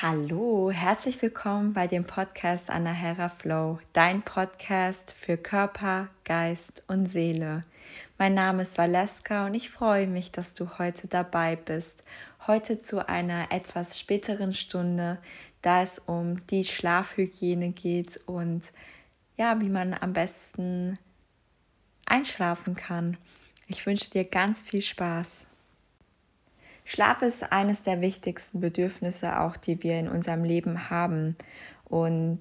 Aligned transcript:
Hallo, 0.00 0.70
herzlich 0.70 1.20
willkommen 1.22 1.72
bei 1.72 1.88
dem 1.88 2.04
Podcast 2.04 2.70
Anahera 2.70 3.28
Flow, 3.28 3.80
dein 3.92 4.22
Podcast 4.22 5.10
für 5.10 5.36
Körper, 5.36 6.06
Geist 6.22 6.84
und 6.86 7.10
Seele. 7.10 7.64
Mein 8.16 8.32
Name 8.34 8.62
ist 8.62 8.78
Valeska 8.78 9.46
und 9.46 9.54
ich 9.54 9.70
freue 9.70 10.06
mich, 10.06 10.30
dass 10.30 10.54
du 10.54 10.78
heute 10.78 11.08
dabei 11.08 11.56
bist. 11.56 12.04
Heute 12.46 12.80
zu 12.80 13.08
einer 13.08 13.50
etwas 13.50 13.98
späteren 13.98 14.54
Stunde, 14.54 15.18
da 15.62 15.82
es 15.82 15.98
um 15.98 16.46
die 16.46 16.62
Schlafhygiene 16.62 17.70
geht 17.70 18.20
und 18.26 18.62
ja, 19.36 19.60
wie 19.60 19.68
man 19.68 19.94
am 19.94 20.12
besten 20.12 21.00
einschlafen 22.06 22.76
kann. 22.76 23.16
Ich 23.66 23.84
wünsche 23.84 24.10
dir 24.10 24.24
ganz 24.24 24.62
viel 24.62 24.82
Spaß. 24.82 25.47
Schlaf 26.90 27.20
ist 27.20 27.52
eines 27.52 27.82
der 27.82 28.00
wichtigsten 28.00 28.60
Bedürfnisse 28.60 29.40
auch, 29.40 29.58
die 29.58 29.82
wir 29.82 29.98
in 29.98 30.08
unserem 30.08 30.42
Leben 30.42 30.88
haben. 30.88 31.36
Und 31.84 32.38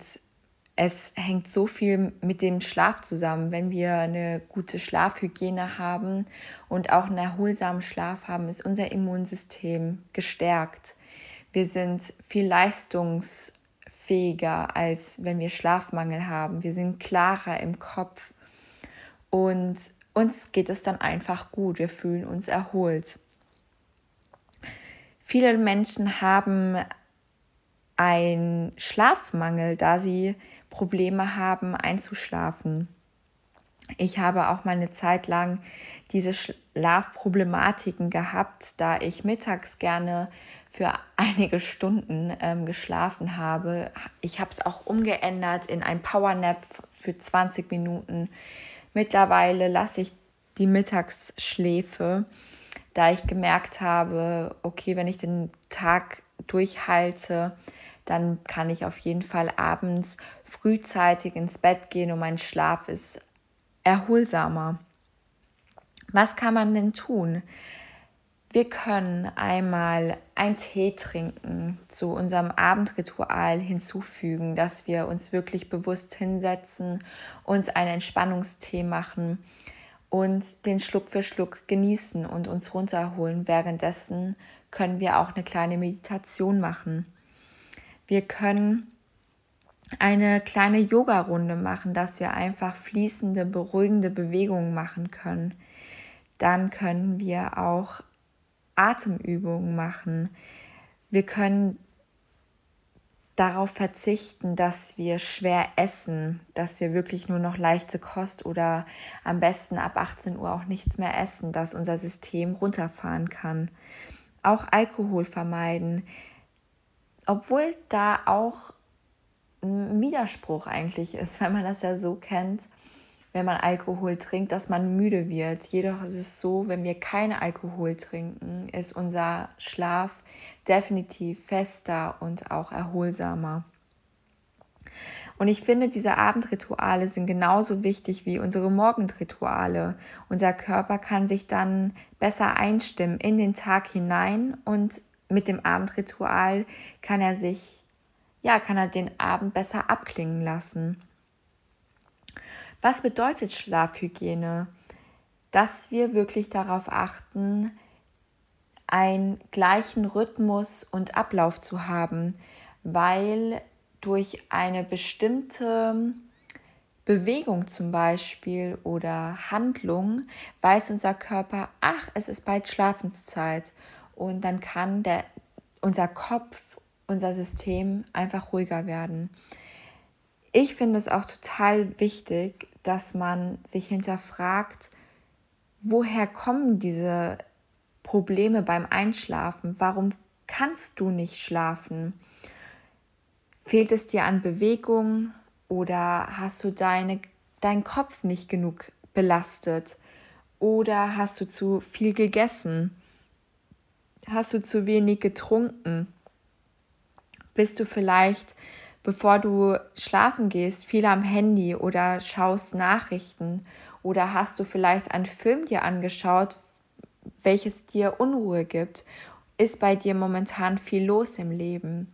es 0.77 1.11
hängt 1.17 1.51
so 1.51 1.67
viel 1.67 2.13
mit 2.21 2.41
dem 2.41 2.61
Schlaf 2.61 3.01
zusammen. 3.01 3.51
Wenn 3.51 3.71
wir 3.71 3.95
eine 3.95 4.41
gute 4.47 4.79
Schlafhygiene 4.79 5.77
haben 5.77 6.27
und 6.69 6.93
auch 6.93 7.07
einen 7.07 7.17
erholsamen 7.17 7.81
Schlaf 7.81 8.29
haben, 8.29 8.47
ist 8.47 8.63
unser 8.63 8.89
Immunsystem 8.89 9.97
gestärkt. 10.13 10.95
Wir 11.51 11.65
sind 11.65 12.13
viel 12.29 12.47
leistungsfähiger, 12.47 14.77
als 14.77 15.21
wenn 15.21 15.39
wir 15.39 15.49
Schlafmangel 15.49 16.25
haben. 16.25 16.63
Wir 16.63 16.71
sind 16.71 17.01
klarer 17.01 17.59
im 17.59 17.79
Kopf 17.79 18.31
und 19.29 19.75
uns 20.13 20.53
geht 20.53 20.69
es 20.69 20.83
dann 20.83 21.01
einfach 21.01 21.51
gut. 21.51 21.79
Wir 21.79 21.89
fühlen 21.89 22.23
uns 22.23 22.47
erholt. 22.47 23.19
Viele 25.29 25.57
Menschen 25.57 26.21
haben 26.21 26.77
einen 27.97 28.71
Schlafmangel, 28.77 29.75
da 29.75 29.99
sie 29.99 30.35
Probleme 30.69 31.35
haben 31.35 31.75
einzuschlafen. 31.75 32.87
Ich 33.97 34.19
habe 34.19 34.47
auch 34.47 34.63
mal 34.63 34.71
eine 34.71 34.91
Zeit 34.91 35.27
lang 35.27 35.59
diese 36.13 36.31
Schlafproblematiken 36.31 38.09
gehabt, 38.09 38.79
da 38.79 39.01
ich 39.01 39.25
mittags 39.25 39.79
gerne 39.79 40.29
für 40.71 40.93
einige 41.17 41.59
Stunden 41.59 42.31
ähm, 42.39 42.65
geschlafen 42.65 43.35
habe. 43.35 43.91
Ich 44.21 44.39
habe 44.39 44.51
es 44.51 44.65
auch 44.65 44.85
umgeändert 44.85 45.65
in 45.65 45.83
ein 45.83 46.01
Powernap 46.01 46.65
für 46.89 47.17
20 47.17 47.69
Minuten. 47.69 48.29
Mittlerweile 48.93 49.67
lasse 49.67 49.99
ich 49.99 50.13
die 50.57 50.67
Mittagsschläfe 50.67 52.23
da 52.97 53.11
ich 53.11 53.27
gemerkt 53.27 53.79
habe, 53.79 54.55
okay, 54.63 54.95
wenn 54.95 55.05
ich 55.05 55.17
den 55.17 55.51
Tag 55.69 56.23
durchhalte, 56.47 57.55
dann 58.05 58.43
kann 58.43 58.71
ich 58.71 58.85
auf 58.85 58.97
jeden 58.97 59.21
Fall 59.21 59.51
abends 59.55 60.17
frühzeitig 60.43 61.35
ins 61.35 61.59
Bett 61.59 61.91
gehen 61.91 62.11
und 62.11 62.17
mein 62.17 62.39
Schlaf 62.39 62.87
ist 62.87 63.19
erholsamer. 63.83 64.79
Was 66.11 66.35
kann 66.35 66.55
man 66.55 66.73
denn 66.73 66.91
tun? 66.91 67.43
Wir 68.51 68.67
können 68.67 69.31
einmal 69.35 70.17
ein 70.33 70.57
Tee 70.57 70.95
trinken 70.95 71.77
zu 71.89 72.13
unserem 72.13 72.49
Abendritual 72.49 73.59
hinzufügen, 73.59 74.55
dass 74.55 74.87
wir 74.87 75.07
uns 75.07 75.31
wirklich 75.31 75.69
bewusst 75.69 76.15
hinsetzen, 76.15 77.03
uns 77.43 77.69
einen 77.69 77.95
Entspannungstee 77.95 78.81
machen 78.81 79.37
und 80.09 80.65
den 80.65 80.79
Schluck 80.79 81.07
für 81.07 81.23
Schluck 81.23 81.67
genießen 81.67 82.25
und 82.25 82.47
uns 82.47 82.73
runterholen. 82.73 83.47
Währenddessen 83.47 84.35
können 84.71 84.99
wir 84.99 85.19
auch 85.19 85.33
eine 85.33 85.43
kleine 85.43 85.77
Meditation 85.77 86.59
machen. 86.59 87.05
Wir 88.07 88.21
können 88.21 88.91
eine 89.99 90.41
kleine 90.41 90.79
Yoga-Runde 90.79 91.55
machen, 91.55 91.93
dass 91.93 92.19
wir 92.19 92.33
einfach 92.33 92.75
fließende, 92.75 93.45
beruhigende 93.45 94.09
Bewegungen 94.09 94.73
machen 94.73 95.11
können. 95.11 95.53
Dann 96.37 96.69
können 96.69 97.19
wir 97.19 97.57
auch 97.57 98.01
Atemübungen 98.75 99.75
machen. 99.75 100.29
Wir 101.09 101.23
können 101.23 101.79
darauf 103.37 103.69
verzichten, 103.69 104.55
dass 104.55 104.97
wir 104.97 105.19
schwer 105.19 105.67
essen, 105.75 106.39
dass 106.55 106.81
wir 106.81 106.93
wirklich 106.93 107.29
nur 107.29 107.37
noch 107.37 107.57
leichte 107.57 107.99
Kost 107.99 108.45
oder 108.45 108.85
am 109.23 109.39
besten 109.39 109.77
ab 109.77 109.95
18 109.95 110.37
Uhr 110.37 110.51
auch 110.51 110.65
nichts 110.65 110.97
mehr 110.97 111.17
essen, 111.17 111.51
dass 111.51 111.75
unser 111.75 111.99
System 111.99 112.55
runterfahren 112.55 113.29
kann. 113.29 113.69
Auch 114.41 114.65
Alkohol 114.71 115.23
vermeiden, 115.23 116.03
obwohl 117.27 117.75
da 117.89 118.21
auch 118.25 118.73
ein 119.61 120.01
Widerspruch 120.01 120.65
eigentlich 120.65 121.13
ist, 121.13 121.39
wenn 121.41 121.53
man 121.53 121.63
das 121.63 121.83
ja 121.83 121.95
so 121.95 122.15
kennt, 122.15 122.67
wenn 123.33 123.45
man 123.45 123.57
Alkohol 123.57 124.17
trinkt, 124.17 124.51
dass 124.51 124.67
man 124.67 124.95
müde 124.95 125.29
wird. 125.29 125.67
Jedoch 125.67 126.01
ist 126.01 126.15
es 126.15 126.41
so, 126.41 126.67
wenn 126.67 126.83
wir 126.83 126.99
keinen 126.99 127.33
Alkohol 127.33 127.95
trinken, 127.95 128.67
ist 128.69 128.93
unser 128.93 129.49
Schlaf 129.59 130.17
definitiv 130.67 131.45
fester 131.45 132.15
und 132.19 132.51
auch 132.51 132.71
erholsamer. 132.71 133.63
Und 135.37 135.47
ich 135.47 135.61
finde, 135.61 135.87
diese 135.87 136.17
Abendrituale 136.17 137.07
sind 137.07 137.27
genauso 137.27 137.83
wichtig 137.83 138.25
wie 138.25 138.39
unsere 138.39 138.71
Morgenrituale. 138.71 139.95
Unser 140.29 140.51
Körper 140.53 140.97
kann 140.97 141.27
sich 141.27 141.45
dann 141.45 141.93
besser 142.19 142.57
einstimmen 142.57 143.19
in 143.19 143.37
den 143.37 143.53
Tag 143.53 143.87
hinein 143.87 144.57
und 144.65 145.03
mit 145.29 145.47
dem 145.47 145.63
Abendritual 145.63 146.65
kann 147.01 147.21
er 147.21 147.35
sich, 147.35 147.83
ja, 148.41 148.59
kann 148.59 148.77
er 148.77 148.87
den 148.87 149.11
Abend 149.19 149.53
besser 149.53 149.89
abklingen 149.89 150.41
lassen. 150.41 150.99
Was 152.81 153.01
bedeutet 153.01 153.51
Schlafhygiene? 153.51 154.67
Dass 155.51 155.91
wir 155.91 156.13
wirklich 156.13 156.49
darauf 156.49 156.91
achten, 156.91 157.71
einen 158.87 159.39
gleichen 159.51 160.05
Rhythmus 160.05 160.83
und 160.83 161.15
Ablauf 161.17 161.61
zu 161.61 161.87
haben, 161.87 162.35
weil 162.83 163.61
durch 164.01 164.43
eine 164.49 164.83
bestimmte 164.83 166.13
Bewegung 167.03 167.67
zum 167.67 167.91
Beispiel 167.91 168.77
oder 168.83 169.51
Handlung 169.51 170.23
weiß 170.61 170.91
unser 170.91 171.13
Körper, 171.13 171.69
ach, 171.79 172.09
es 172.13 172.29
ist 172.29 172.45
bald 172.45 172.67
Schlafenszeit 172.67 173.73
und 174.15 174.41
dann 174.41 174.59
kann 174.59 175.03
der, 175.03 175.25
unser 175.81 176.07
Kopf, 176.07 176.77
unser 177.07 177.33
System 177.33 178.03
einfach 178.13 178.51
ruhiger 178.51 178.85
werden. 178.85 179.29
Ich 180.51 180.75
finde 180.75 180.97
es 180.97 181.07
auch 181.07 181.23
total 181.23 181.99
wichtig, 181.99 182.67
dass 182.83 183.13
man 183.13 183.59
sich 183.65 183.87
hinterfragt, 183.87 184.89
woher 185.81 186.27
kommen 186.27 186.79
diese 186.79 187.37
Probleme 188.07 188.63
beim 188.63 188.87
Einschlafen? 188.89 189.75
Warum 189.79 190.13
kannst 190.47 190.99
du 190.99 191.09
nicht 191.09 191.39
schlafen? 191.41 192.13
Fehlt 193.63 193.91
es 193.91 194.07
dir 194.07 194.23
an 194.23 194.41
Bewegung 194.41 195.33
oder 195.67 196.25
hast 196.37 196.63
du 196.63 196.71
deine, 196.71 197.19
deinen 197.59 197.83
Kopf 197.83 198.23
nicht 198.23 198.47
genug 198.47 198.93
belastet? 199.13 199.97
Oder 200.57 201.17
hast 201.17 201.41
du 201.41 201.47
zu 201.47 201.81
viel 201.81 202.13
gegessen? 202.13 202.95
Hast 204.25 204.53
du 204.53 204.63
zu 204.63 204.87
wenig 204.87 205.19
getrunken? 205.19 206.07
Bist 207.55 207.77
du 207.77 207.85
vielleicht, 207.85 208.55
bevor 209.03 209.37
du 209.37 209.77
schlafen 209.95 210.47
gehst, 210.47 210.85
viel 210.85 211.05
am 211.05 211.23
Handy 211.23 211.75
oder 211.75 212.21
schaust 212.21 212.73
Nachrichten? 212.73 213.65
Oder 214.01 214.33
hast 214.33 214.57
du 214.59 214.63
vielleicht 214.63 215.11
einen 215.11 215.25
Film 215.25 215.65
dir 215.65 215.83
angeschaut, 215.83 216.57
welches 217.43 217.85
dir 217.85 218.19
Unruhe 218.19 218.65
gibt, 218.65 219.05
ist 219.57 219.79
bei 219.79 219.95
dir 219.95 220.13
momentan 220.13 220.77
viel 220.77 221.05
los 221.05 221.39
im 221.39 221.51
Leben. 221.51 222.11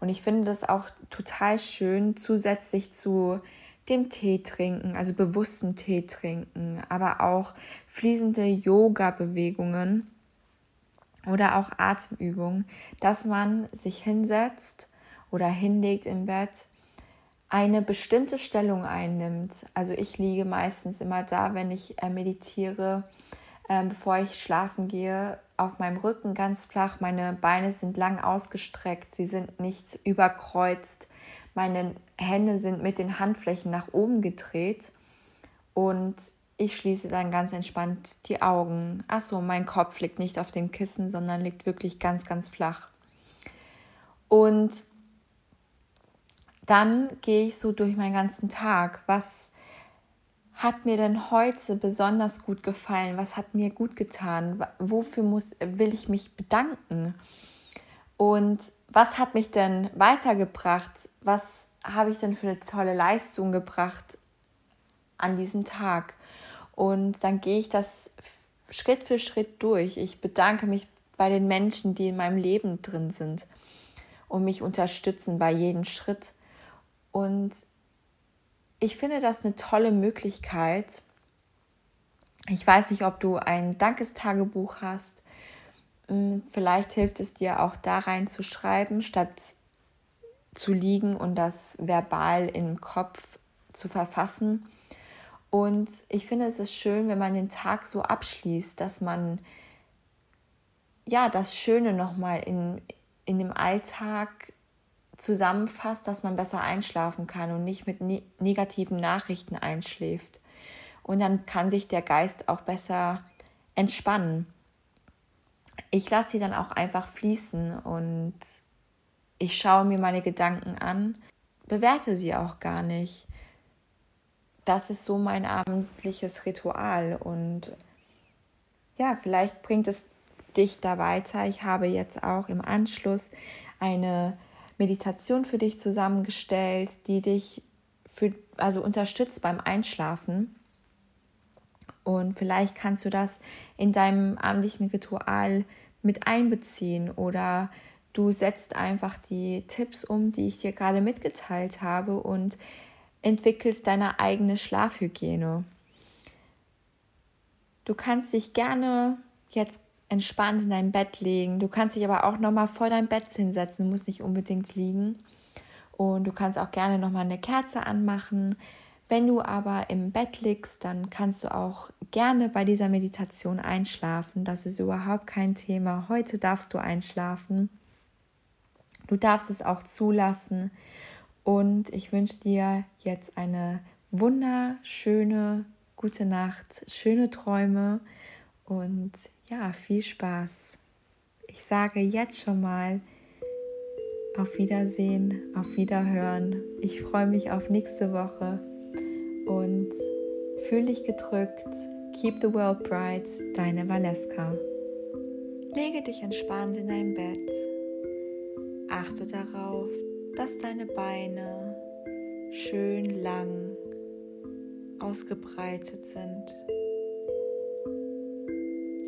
Und 0.00 0.08
ich 0.08 0.22
finde 0.22 0.44
das 0.44 0.64
auch 0.64 0.90
total 1.10 1.58
schön, 1.58 2.16
zusätzlich 2.16 2.92
zu 2.92 3.40
dem 3.88 4.10
Tee 4.10 4.42
trinken, 4.42 4.96
also 4.96 5.12
bewusstem 5.12 5.76
Tee 5.76 6.02
trinken, 6.02 6.82
aber 6.88 7.20
auch 7.20 7.54
fließende 7.86 8.44
Yoga-Bewegungen 8.44 10.10
oder 11.26 11.56
auch 11.56 11.70
Atemübungen, 11.76 12.66
dass 13.00 13.24
man 13.24 13.68
sich 13.72 14.02
hinsetzt 14.02 14.88
oder 15.30 15.48
hinlegt 15.48 16.06
im 16.06 16.26
Bett, 16.26 16.66
eine 17.48 17.82
bestimmte 17.82 18.38
Stellung 18.38 18.84
einnimmt. 18.84 19.66
Also 19.74 19.92
ich 19.92 20.18
liege 20.18 20.44
meistens 20.44 21.00
immer 21.00 21.22
da, 21.22 21.54
wenn 21.54 21.70
ich 21.70 22.02
äh, 22.02 22.10
meditiere, 22.10 23.04
ähm, 23.68 23.88
bevor 23.88 24.18
ich 24.18 24.42
schlafen 24.42 24.88
gehe, 24.88 25.38
auf 25.56 25.78
meinem 25.78 25.96
Rücken 25.96 26.34
ganz 26.34 26.66
flach. 26.66 27.00
Meine 27.00 27.32
Beine 27.32 27.72
sind 27.72 27.96
lang 27.96 28.18
ausgestreckt, 28.20 29.14
sie 29.14 29.26
sind 29.26 29.60
nicht 29.60 29.98
überkreuzt. 30.04 31.08
Meine 31.54 31.94
Hände 32.18 32.58
sind 32.58 32.82
mit 32.82 32.98
den 32.98 33.18
Handflächen 33.18 33.70
nach 33.70 33.88
oben 33.92 34.20
gedreht 34.20 34.90
und 35.72 36.16
ich 36.56 36.76
schließe 36.76 37.08
dann 37.08 37.30
ganz 37.30 37.52
entspannt 37.52 38.28
die 38.28 38.42
Augen. 38.42 39.04
Achso, 39.08 39.40
mein 39.40 39.66
Kopf 39.66 40.00
liegt 40.00 40.18
nicht 40.18 40.38
auf 40.38 40.50
dem 40.50 40.70
Kissen, 40.70 41.10
sondern 41.10 41.40
liegt 41.40 41.66
wirklich 41.66 41.98
ganz, 41.98 42.26
ganz 42.26 42.48
flach. 42.48 42.88
Und 44.28 44.84
dann 46.66 47.10
gehe 47.20 47.46
ich 47.46 47.58
so 47.58 47.72
durch 47.72 47.96
meinen 47.96 48.14
ganzen 48.14 48.48
Tag. 48.48 49.02
Was 49.06 49.50
hat 50.54 50.84
mir 50.84 50.96
denn 50.96 51.30
heute 51.30 51.76
besonders 51.76 52.44
gut 52.44 52.62
gefallen? 52.62 53.16
Was 53.16 53.36
hat 53.36 53.54
mir 53.54 53.70
gut 53.70 53.96
getan? 53.96 54.64
Wofür 54.78 55.22
muss, 55.22 55.50
will 55.60 55.92
ich 55.92 56.08
mich 56.08 56.36
bedanken? 56.36 57.14
Und 58.16 58.60
was 58.88 59.18
hat 59.18 59.34
mich 59.34 59.50
denn 59.50 59.90
weitergebracht? 59.94 61.08
Was 61.20 61.68
habe 61.82 62.10
ich 62.10 62.18
denn 62.18 62.34
für 62.34 62.48
eine 62.48 62.60
tolle 62.60 62.94
Leistung 62.94 63.52
gebracht 63.52 64.16
an 65.18 65.36
diesem 65.36 65.64
Tag? 65.64 66.14
Und 66.72 67.22
dann 67.24 67.40
gehe 67.40 67.58
ich 67.58 67.68
das 67.68 68.10
Schritt 68.70 69.04
für 69.04 69.18
Schritt 69.18 69.62
durch. 69.62 69.96
Ich 69.96 70.20
bedanke 70.20 70.66
mich 70.66 70.88
bei 71.16 71.28
den 71.28 71.46
Menschen, 71.48 71.94
die 71.94 72.08
in 72.08 72.16
meinem 72.16 72.36
Leben 72.36 72.80
drin 72.82 73.10
sind 73.10 73.46
und 74.28 74.44
mich 74.44 74.62
unterstützen 74.62 75.38
bei 75.38 75.50
jedem 75.50 75.84
Schritt. 75.84 76.32
Und 77.12 77.52
ich 78.84 78.98
finde 78.98 79.18
das 79.20 79.44
eine 79.44 79.54
tolle 79.54 79.92
Möglichkeit. 79.92 81.02
Ich 82.48 82.66
weiß 82.66 82.90
nicht, 82.90 83.02
ob 83.02 83.18
du 83.18 83.36
ein 83.36 83.78
Dankestagebuch 83.78 84.82
hast. 84.82 85.22
Hm, 86.08 86.42
vielleicht 86.52 86.92
hilft 86.92 87.18
es 87.20 87.32
dir 87.32 87.60
auch 87.60 87.76
da 87.76 88.00
rein 88.00 88.26
zu 88.26 88.42
schreiben, 88.42 89.00
statt 89.00 89.54
zu 90.54 90.74
liegen 90.74 91.16
und 91.16 91.34
das 91.34 91.76
verbal 91.78 92.48
im 92.48 92.80
Kopf 92.80 93.38
zu 93.72 93.88
verfassen. 93.88 94.66
Und 95.48 95.88
ich 96.08 96.26
finde, 96.26 96.46
es 96.46 96.58
ist 96.58 96.74
schön, 96.74 97.08
wenn 97.08 97.18
man 97.18 97.32
den 97.32 97.48
Tag 97.48 97.86
so 97.86 98.02
abschließt, 98.02 98.78
dass 98.78 99.00
man 99.00 99.40
ja 101.06 101.30
das 101.30 101.56
Schöne 101.56 101.94
nochmal 101.94 102.40
in, 102.40 102.82
in 103.24 103.38
dem 103.38 103.52
Alltag 103.52 104.52
zusammenfasst, 105.16 106.06
dass 106.08 106.22
man 106.22 106.36
besser 106.36 106.60
einschlafen 106.60 107.26
kann 107.26 107.52
und 107.52 107.64
nicht 107.64 107.86
mit 107.86 108.00
ne 108.00 108.22
negativen 108.38 108.98
Nachrichten 108.98 109.56
einschläft. 109.56 110.40
Und 111.02 111.20
dann 111.20 111.46
kann 111.46 111.70
sich 111.70 111.88
der 111.88 112.02
Geist 112.02 112.48
auch 112.48 112.62
besser 112.62 113.22
entspannen. 113.74 114.46
Ich 115.90 116.08
lasse 116.10 116.30
sie 116.30 116.38
dann 116.38 116.54
auch 116.54 116.70
einfach 116.70 117.08
fließen 117.08 117.78
und 117.80 118.34
ich 119.38 119.58
schaue 119.58 119.84
mir 119.84 119.98
meine 119.98 120.22
Gedanken 120.22 120.78
an, 120.78 121.16
bewerte 121.66 122.16
sie 122.16 122.34
auch 122.34 122.60
gar 122.60 122.82
nicht. 122.82 123.26
Das 124.64 124.90
ist 124.90 125.04
so 125.04 125.18
mein 125.18 125.44
abendliches 125.44 126.46
Ritual 126.46 127.16
und 127.20 127.72
ja, 128.96 129.18
vielleicht 129.22 129.62
bringt 129.62 129.88
es 129.88 130.06
dich 130.56 130.80
da 130.80 130.98
weiter. 130.98 131.46
Ich 131.46 131.64
habe 131.64 131.86
jetzt 131.86 132.22
auch 132.22 132.48
im 132.48 132.60
Anschluss 132.60 133.30
eine 133.80 134.38
Meditation 134.78 135.44
für 135.44 135.58
dich 135.58 135.78
zusammengestellt, 135.78 137.06
die 137.06 137.20
dich 137.20 137.62
für, 138.06 138.32
also 138.56 138.82
unterstützt 138.82 139.42
beim 139.42 139.60
Einschlafen. 139.60 140.54
Und 142.02 142.38
vielleicht 142.38 142.74
kannst 142.74 143.04
du 143.04 143.10
das 143.10 143.40
in 143.76 143.92
deinem 143.92 144.36
abendlichen 144.38 144.88
Ritual 144.88 145.64
mit 146.02 146.26
einbeziehen 146.26 147.10
oder 147.10 147.70
du 148.12 148.30
setzt 148.30 148.76
einfach 148.76 149.18
die 149.18 149.64
Tipps 149.66 150.04
um, 150.04 150.32
die 150.32 150.46
ich 150.46 150.58
dir 150.58 150.72
gerade 150.72 151.00
mitgeteilt 151.00 151.80
habe 151.80 152.20
und 152.20 152.58
entwickelst 153.22 153.86
deine 153.86 154.20
eigene 154.20 154.56
Schlafhygiene. 154.56 155.64
Du 157.86 157.94
kannst 157.94 158.32
dich 158.32 158.52
gerne 158.52 159.18
jetzt 159.50 159.80
entspannt 160.08 160.62
in 160.62 160.70
dein 160.70 160.92
Bett 160.92 161.20
legen. 161.20 161.58
Du 161.58 161.68
kannst 161.68 161.96
dich 161.96 162.04
aber 162.04 162.24
auch 162.24 162.38
nochmal 162.38 162.68
vor 162.68 162.90
dein 162.90 163.08
Bett 163.08 163.32
hinsetzen, 163.32 163.86
du 163.86 163.90
musst 163.90 164.06
nicht 164.06 164.22
unbedingt 164.22 164.74
liegen. 164.74 165.18
Und 165.92 166.24
du 166.24 166.32
kannst 166.32 166.58
auch 166.58 166.70
gerne 166.70 166.98
nochmal 166.98 167.24
eine 167.24 167.38
Kerze 167.38 167.86
anmachen. 167.86 168.56
Wenn 169.08 169.26
du 169.26 169.40
aber 169.40 169.90
im 169.90 170.10
Bett 170.10 170.40
liegst, 170.40 170.84
dann 170.84 171.10
kannst 171.10 171.44
du 171.44 171.54
auch 171.54 171.90
gerne 172.10 172.48
bei 172.48 172.64
dieser 172.64 172.88
Meditation 172.88 173.60
einschlafen. 173.60 174.44
Das 174.44 174.66
ist 174.66 174.80
überhaupt 174.80 175.26
kein 175.26 175.54
Thema. 175.54 176.06
Heute 176.08 176.38
darfst 176.38 176.74
du 176.74 176.78
einschlafen. 176.78 177.68
Du 179.06 179.16
darfst 179.16 179.50
es 179.50 179.62
auch 179.62 179.82
zulassen. 179.82 180.70
Und 181.44 181.90
ich 181.90 182.10
wünsche 182.10 182.38
dir 182.38 182.84
jetzt 183.00 183.36
eine 183.36 183.80
wunderschöne 184.10 185.66
gute 185.96 186.24
Nacht, 186.24 186.84
schöne 186.86 187.30
Träume 187.30 188.00
und 188.64 189.12
ja, 189.50 189.72
viel 189.72 190.02
Spaß. 190.02 190.78
Ich 191.48 191.64
sage 191.64 192.00
jetzt 192.00 192.40
schon 192.40 192.60
mal 192.60 193.00
auf 194.36 194.58
Wiedersehen, 194.58 195.52
auf 195.54 195.76
Wiederhören. 195.76 196.62
Ich 196.80 197.02
freue 197.02 197.26
mich 197.26 197.50
auf 197.50 197.70
nächste 197.70 198.12
Woche 198.12 198.60
und 199.46 199.90
fühl 200.68 200.86
dich 200.86 201.04
gedrückt. 201.04 201.68
Keep 202.20 202.40
the 202.40 202.52
world 202.52 202.82
bright, 202.84 203.28
deine 203.54 203.88
Valeska. 203.88 204.56
Lege 205.74 206.02
dich 206.02 206.22
entspannt 206.22 206.76
in 206.76 206.88
dein 206.88 207.14
Bett. 207.14 207.50
Achte 208.88 209.26
darauf, 209.26 209.88
dass 210.36 210.58
deine 210.58 210.86
Beine 210.86 211.76
schön 212.52 213.22
lang 213.22 213.76
ausgebreitet 215.00 216.06
sind. 216.06 216.63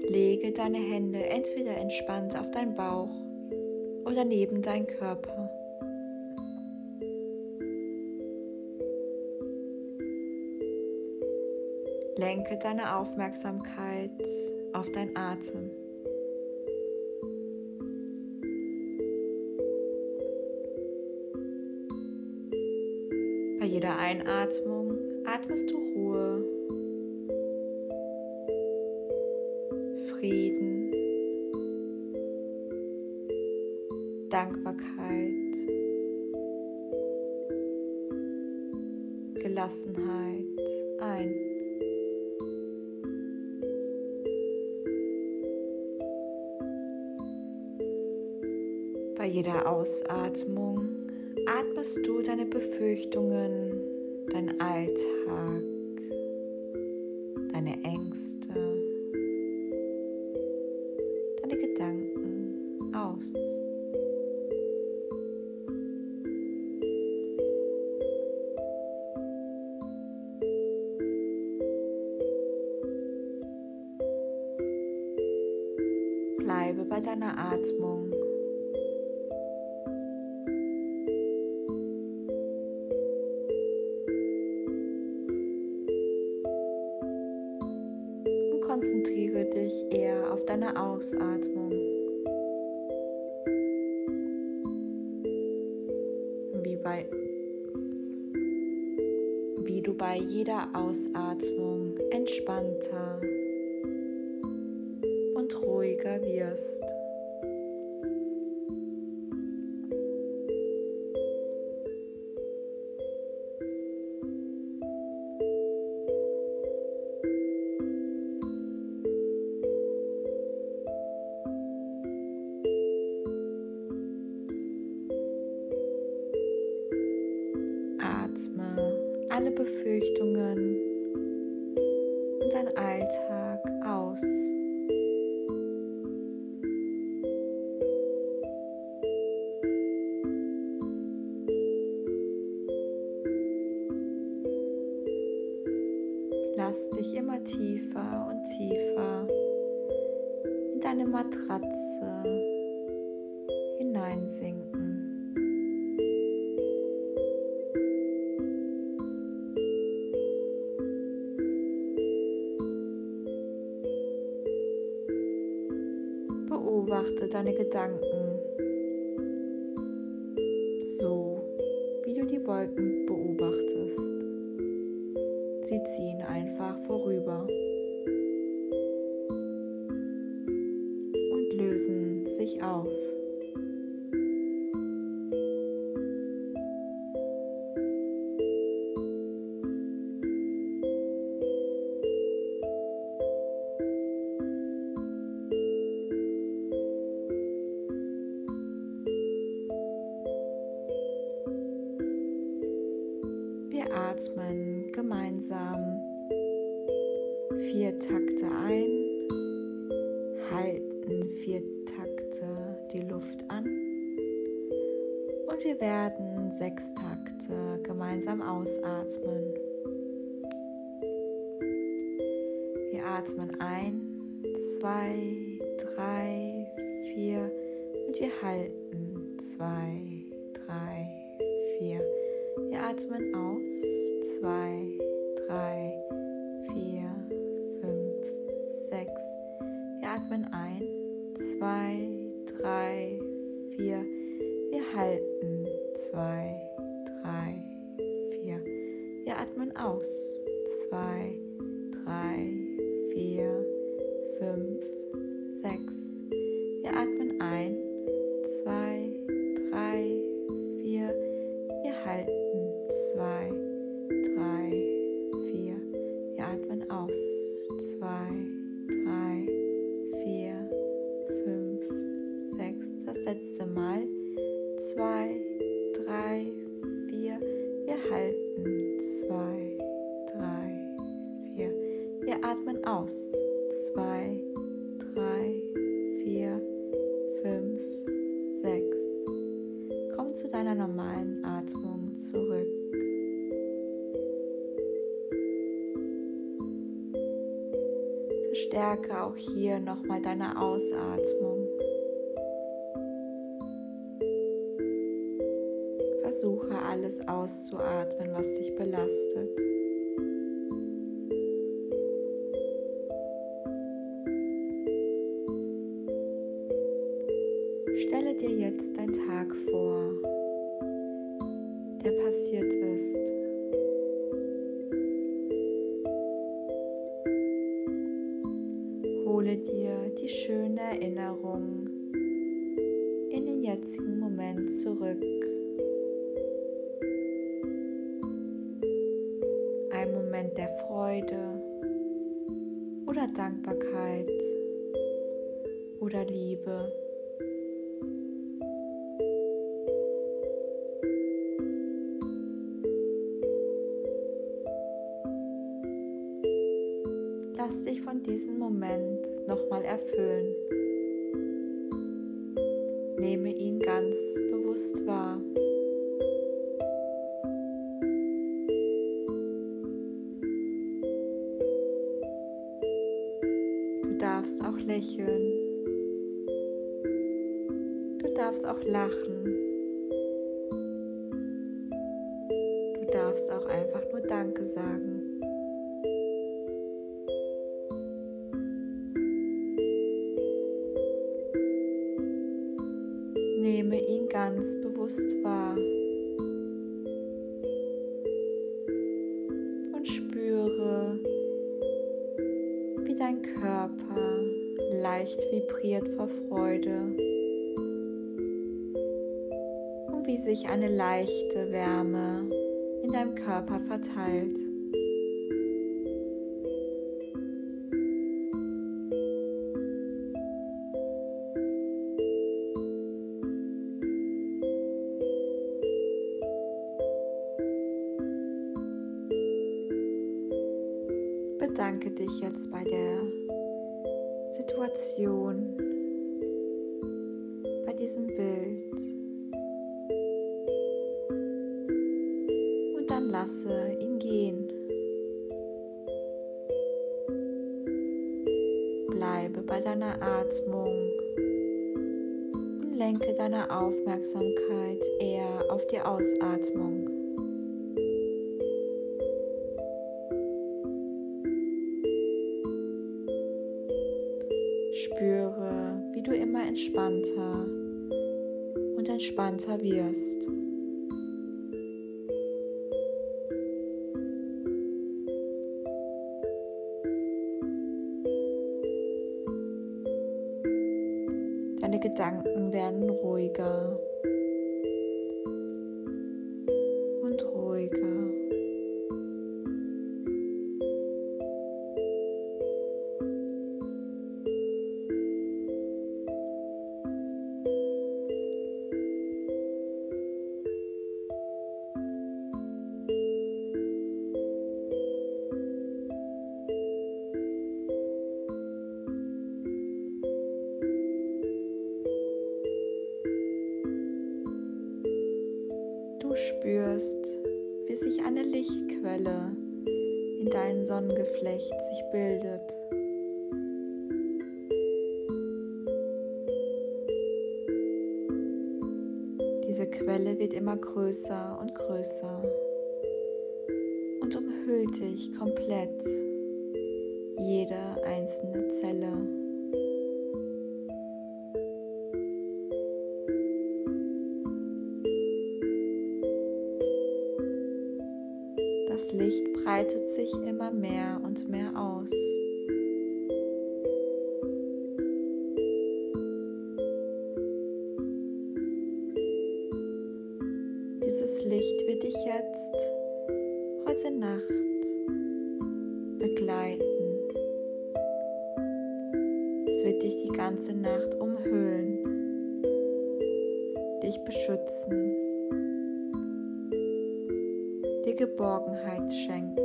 Lege 0.08 0.53
deine 0.53 0.79
Hände 0.79 1.25
entweder 1.25 1.76
entspannt 1.76 2.38
auf 2.38 2.50
deinen 2.53 2.75
Bauch 2.75 3.11
oder 4.05 4.25
neben 4.25 4.62
deinen 4.62 4.87
Körper. 4.87 5.50
Lenke 12.17 12.56
deine 12.62 12.97
Aufmerksamkeit 12.97 14.11
auf 14.73 14.91
deinen 14.93 15.17
Atem. 15.17 15.70
Bei 23.58 23.67
jeder 23.67 23.99
Einatmung 23.99 24.93
atmest 25.26 25.69
du 25.70 25.76
Ruhe 25.76 26.35
Frieden, 30.18 30.90
Dankbarkeit, 34.30 35.30
Gelassenheit 39.34 40.44
ein. 41.00 41.34
Bei 49.17 49.26
jeder 49.26 49.70
Ausatmung 49.70 50.88
atmest 51.46 52.06
du 52.06 52.22
deine 52.22 52.46
Befürchtungen, 52.46 53.82
deinen 54.32 54.60
Alltag, 54.60 55.62
deine 57.52 57.82
Ängste, 57.84 58.35
bei 76.96 77.03
deiner 77.03 77.36
Atmung. 77.36 78.10
Und 88.50 88.60
konzentriere 88.62 89.44
dich 89.44 89.84
eher 89.91 90.32
auf 90.32 90.43
deine 90.46 90.81
Ausatmung. 90.81 91.72
bei 99.98 100.19
jeder 100.19 100.69
Ausatmung 100.74 101.96
entspannter 102.10 103.19
ruhiger 106.06 106.22
wirst. 106.22 107.06
Lass 146.56 146.89
dich 146.89 147.15
immer 147.15 147.44
tiefer 147.44 148.29
und 148.31 148.43
tiefer 148.44 149.27
in 150.72 150.81
deine 150.81 151.05
Matratze 151.05 152.22
hineinsinken. 153.77 155.34
Beobachte 166.48 167.29
deine 167.29 167.53
Gedanken 167.53 168.41
so, 170.98 171.44
wie 172.05 172.15
du 172.15 172.25
die 172.25 172.46
Wolken 172.46 173.05
beobachtest. 173.05 174.25
Sie 175.69 175.82
ziehen 175.82 176.23
einfach 176.23 176.79
vorüber 176.79 177.44
und 181.32 181.53
lösen 181.55 182.25
sich 182.25 182.63
auf. 182.63 182.87
Wir 203.69 203.93
atmen 203.93 204.66
gemeinsam 205.36 206.00
vier 207.70 207.98
Takte 207.98 208.46
ein, 208.46 209.28
halten 210.50 211.28
vier 211.28 211.62
Takte 211.84 212.46
die 212.93 213.00
Luft 213.00 213.44
an 213.48 213.64
und 215.46 215.62
wir 215.62 215.78
werden 215.78 216.50
sechs 216.52 216.90
Takte 216.94 217.81
gemeinsam 217.82 218.40
ausatmen. 218.40 219.55
Wir 222.93 223.05
atmen 223.05 223.60
ein, 223.60 224.43
zwei, 224.55 225.14
drei, 225.76 226.66
vier 227.14 227.52
und 228.06 228.19
wir 228.19 228.31
halten 228.43 229.38
zwei, 229.38 230.02
drei, 230.55 231.06
vier. 231.78 232.00
Wir 232.70 232.82
atmen 232.82 233.34
aus. 233.34 234.06
Zwei, 234.40 234.98
drei, 235.46 235.93
vier, 236.72 237.10
fünf, 237.81 238.26
sechs. 238.88 239.22
Wir 240.00 240.08
atmen 240.10 240.44
ein. 240.53 240.82
Zwei, 241.34 242.08
drei, 242.60 243.19
vier. 243.76 244.05
Wir 244.70 244.82
halten. 244.94 245.67
Zwei, 245.94 246.55
drei, 247.22 247.62
vier. 248.31 248.62
Wir 249.24 249.38
atmen 249.38 249.74
aus. 249.76 250.43
Zwei, 250.82 251.38
drei, 252.05 252.53
vier, 253.12 253.65
fünf, 254.38 254.84
sechs. 255.53 256.08
Wir 256.82 256.91
atmen 256.96 257.41
ein. 257.41 257.76
Zwei, 258.43 259.16
letzte 273.56 273.67
Mal. 273.67 274.06
Zwei, 274.77 275.41
drei, 275.94 276.53
vier. 277.08 277.41
Wir 277.86 277.96
halten. 278.10 279.01
Zwei, 279.01 279.79
drei, 280.31 281.55
vier. 281.55 281.72
Wir 282.20 282.44
atmen 282.44 282.84
aus. 282.84 283.32
Zwei, 283.86 284.39
drei, 284.98 285.63
vier, 286.22 286.60
fünf, 287.43 287.82
sechs. 288.60 288.96
Komm 290.17 290.34
zu 290.34 290.48
deiner 290.48 290.75
normalen 290.75 291.43
Atmung 291.43 292.15
zurück. 292.19 292.69
Verstärke 298.48 299.22
auch 299.22 299.36
hier 299.36 299.81
nochmal 299.81 300.20
deine 300.20 300.60
Ausatmung. 300.60 301.56
Versuche 306.26 306.76
alles 306.82 307.20
auszuatmen, 307.28 308.34
was 308.34 308.52
dich 308.54 308.74
belastet. 308.74 309.75
Freude 340.78 341.62
oder 343.06 343.26
Dankbarkeit 343.28 344.30
oder 346.00 346.24
Liebe. 346.24 346.92
Lass 357.56 357.82
dich 357.82 358.00
von 358.02 358.22
diesem 358.22 358.58
Moment 358.58 359.26
nochmal 359.48 359.82
erfüllen. 359.82 360.54
Nehme 363.18 363.52
ihn 363.52 363.80
ganz 363.80 364.16
bewusst 364.50 365.04
wahr. 365.06 365.40
Lächeln. 374.96 375.53
Du 378.19 378.29
darfst 378.34 378.67
auch 378.67 378.82
lachen. 378.84 379.44
Du 382.94 383.06
darfst 383.12 383.50
auch 383.53 383.67
einfach 383.67 384.03
nur 384.10 384.22
Danke 384.22 384.65
sagen. 384.65 385.22
Nehme 393.60 394.00
ihn 394.00 394.29
ganz 394.29 394.76
bewusst 394.81 395.36
wahr 395.43 395.76
Licht 405.36 405.52
vibriert 405.52 406.08
vor 406.10 406.28
Freude 406.28 407.14
und 410.12 410.26
wie 410.26 410.38
sich 410.38 410.69
eine 410.69 410.88
leichte 410.88 411.70
Wärme 411.72 412.48
in 413.02 413.12
deinem 413.12 413.34
Körper 413.34 413.81
verteilt. 413.81 414.56
bedanke 431.58 432.10
dich 432.10 432.40
jetzt 432.40 432.70
bei 432.70 432.82
der 432.84 433.20
Situation, 434.56 435.77
bei 437.84 437.93
diesem 437.93 438.27
Bild. 438.27 438.94
Und 442.96 443.10
dann 443.10 443.29
lasse 443.29 443.98
ihn 444.01 444.19
gehen. 444.19 444.72
Bleibe 449.10 449.60
bei 449.60 449.81
deiner 449.81 450.22
Atmung 450.22 451.10
und 452.82 452.94
lenke 452.94 453.34
deine 453.34 453.70
Aufmerksamkeit 453.70 455.05
eher 455.20 455.70
auf 455.70 455.86
die 455.89 456.01
Ausatmung. 456.01 457.16
Entspannter 466.76 467.66
und 468.98 469.08
entspannter 469.08 469.80
wirst. 469.80 470.46
Spürst, 517.07 517.40
wie 517.87 517.96
sich 517.96 518.25
eine 518.25 518.42
Lichtquelle 518.42 519.53
in 520.40 520.51
deinem 520.51 520.85
Sonnengeflecht 520.85 521.72
sich 521.88 522.03
bildet. 522.12 522.62
Diese 529.66 529.87
Quelle 529.87 530.38
wird 530.38 530.55
immer 530.55 530.77
größer 530.77 531.59
und 531.61 531.75
größer 531.75 532.42
und 534.22 534.37
umhüllt 534.37 534.98
dich 534.98 535.35
komplett, 535.38 536.03
jede 537.38 538.03
einzelne 538.05 538.68
Zelle. 538.68 539.45
Breitet 549.76 550.08
sich 550.08 550.32
immer 550.46 550.70
mehr 550.70 551.20
und 551.22 551.50
mehr 551.50 551.70
aus. 551.76 552.10
Dieses 561.04 561.44
Licht 561.44 561.86
wird 561.88 562.02
dich 562.04 562.16
jetzt 562.24 562.90
heute 563.86 564.10
Nacht 564.12 564.48
begleiten. 566.20 566.82
Es 569.68 569.84
wird 569.84 570.02
dich 570.02 570.16
die 570.22 570.32
ganze 570.32 570.72
Nacht 570.72 571.16
umhüllen, 571.16 572.02
dich 574.02 574.18
beschützen 574.24 575.26
Geborgenheit 578.16 579.12
schenken, 579.12 579.62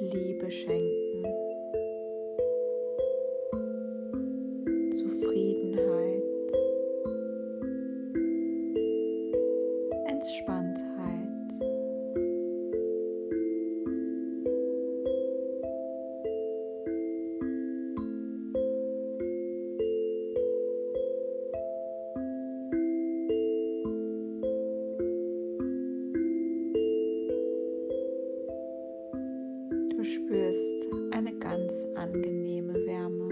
Liebe 0.00 0.50
schenken, 0.50 1.03
spürst 30.04 30.88
eine 31.12 31.32
ganz 31.38 31.72
angenehme 31.94 32.74
Wärme. 32.74 33.28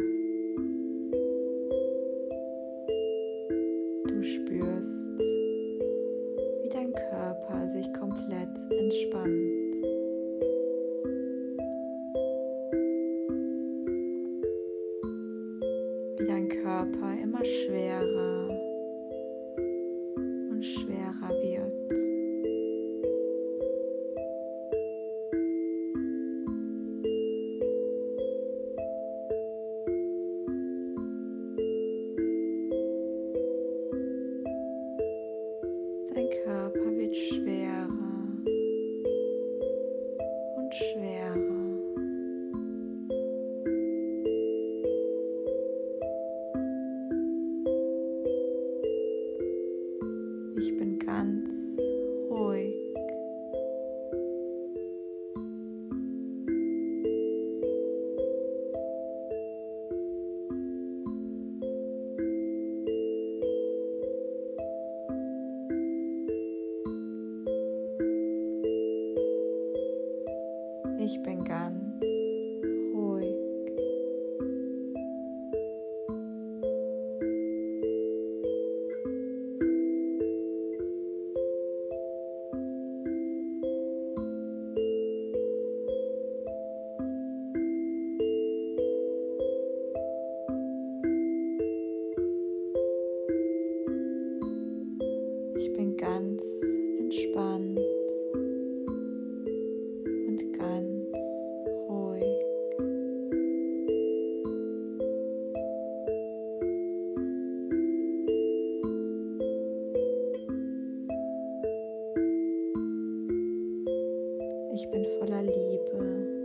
Du 4.08 4.22
spürst, 4.22 5.11
wie 6.62 6.68
dein 6.70 6.92
Körper 6.92 7.68
sich 7.68 7.92
komplett 7.92 8.56
entspannt. 8.70 9.74
Wie 16.18 16.26
dein 16.26 16.48
Körper 16.48 17.14
immer 17.22 17.44
schwerer 17.44 18.31
Ich 37.14 37.44
Ich 114.74 114.90
bin 114.90 115.04
voller 115.18 115.42
Liebe. 115.42 116.41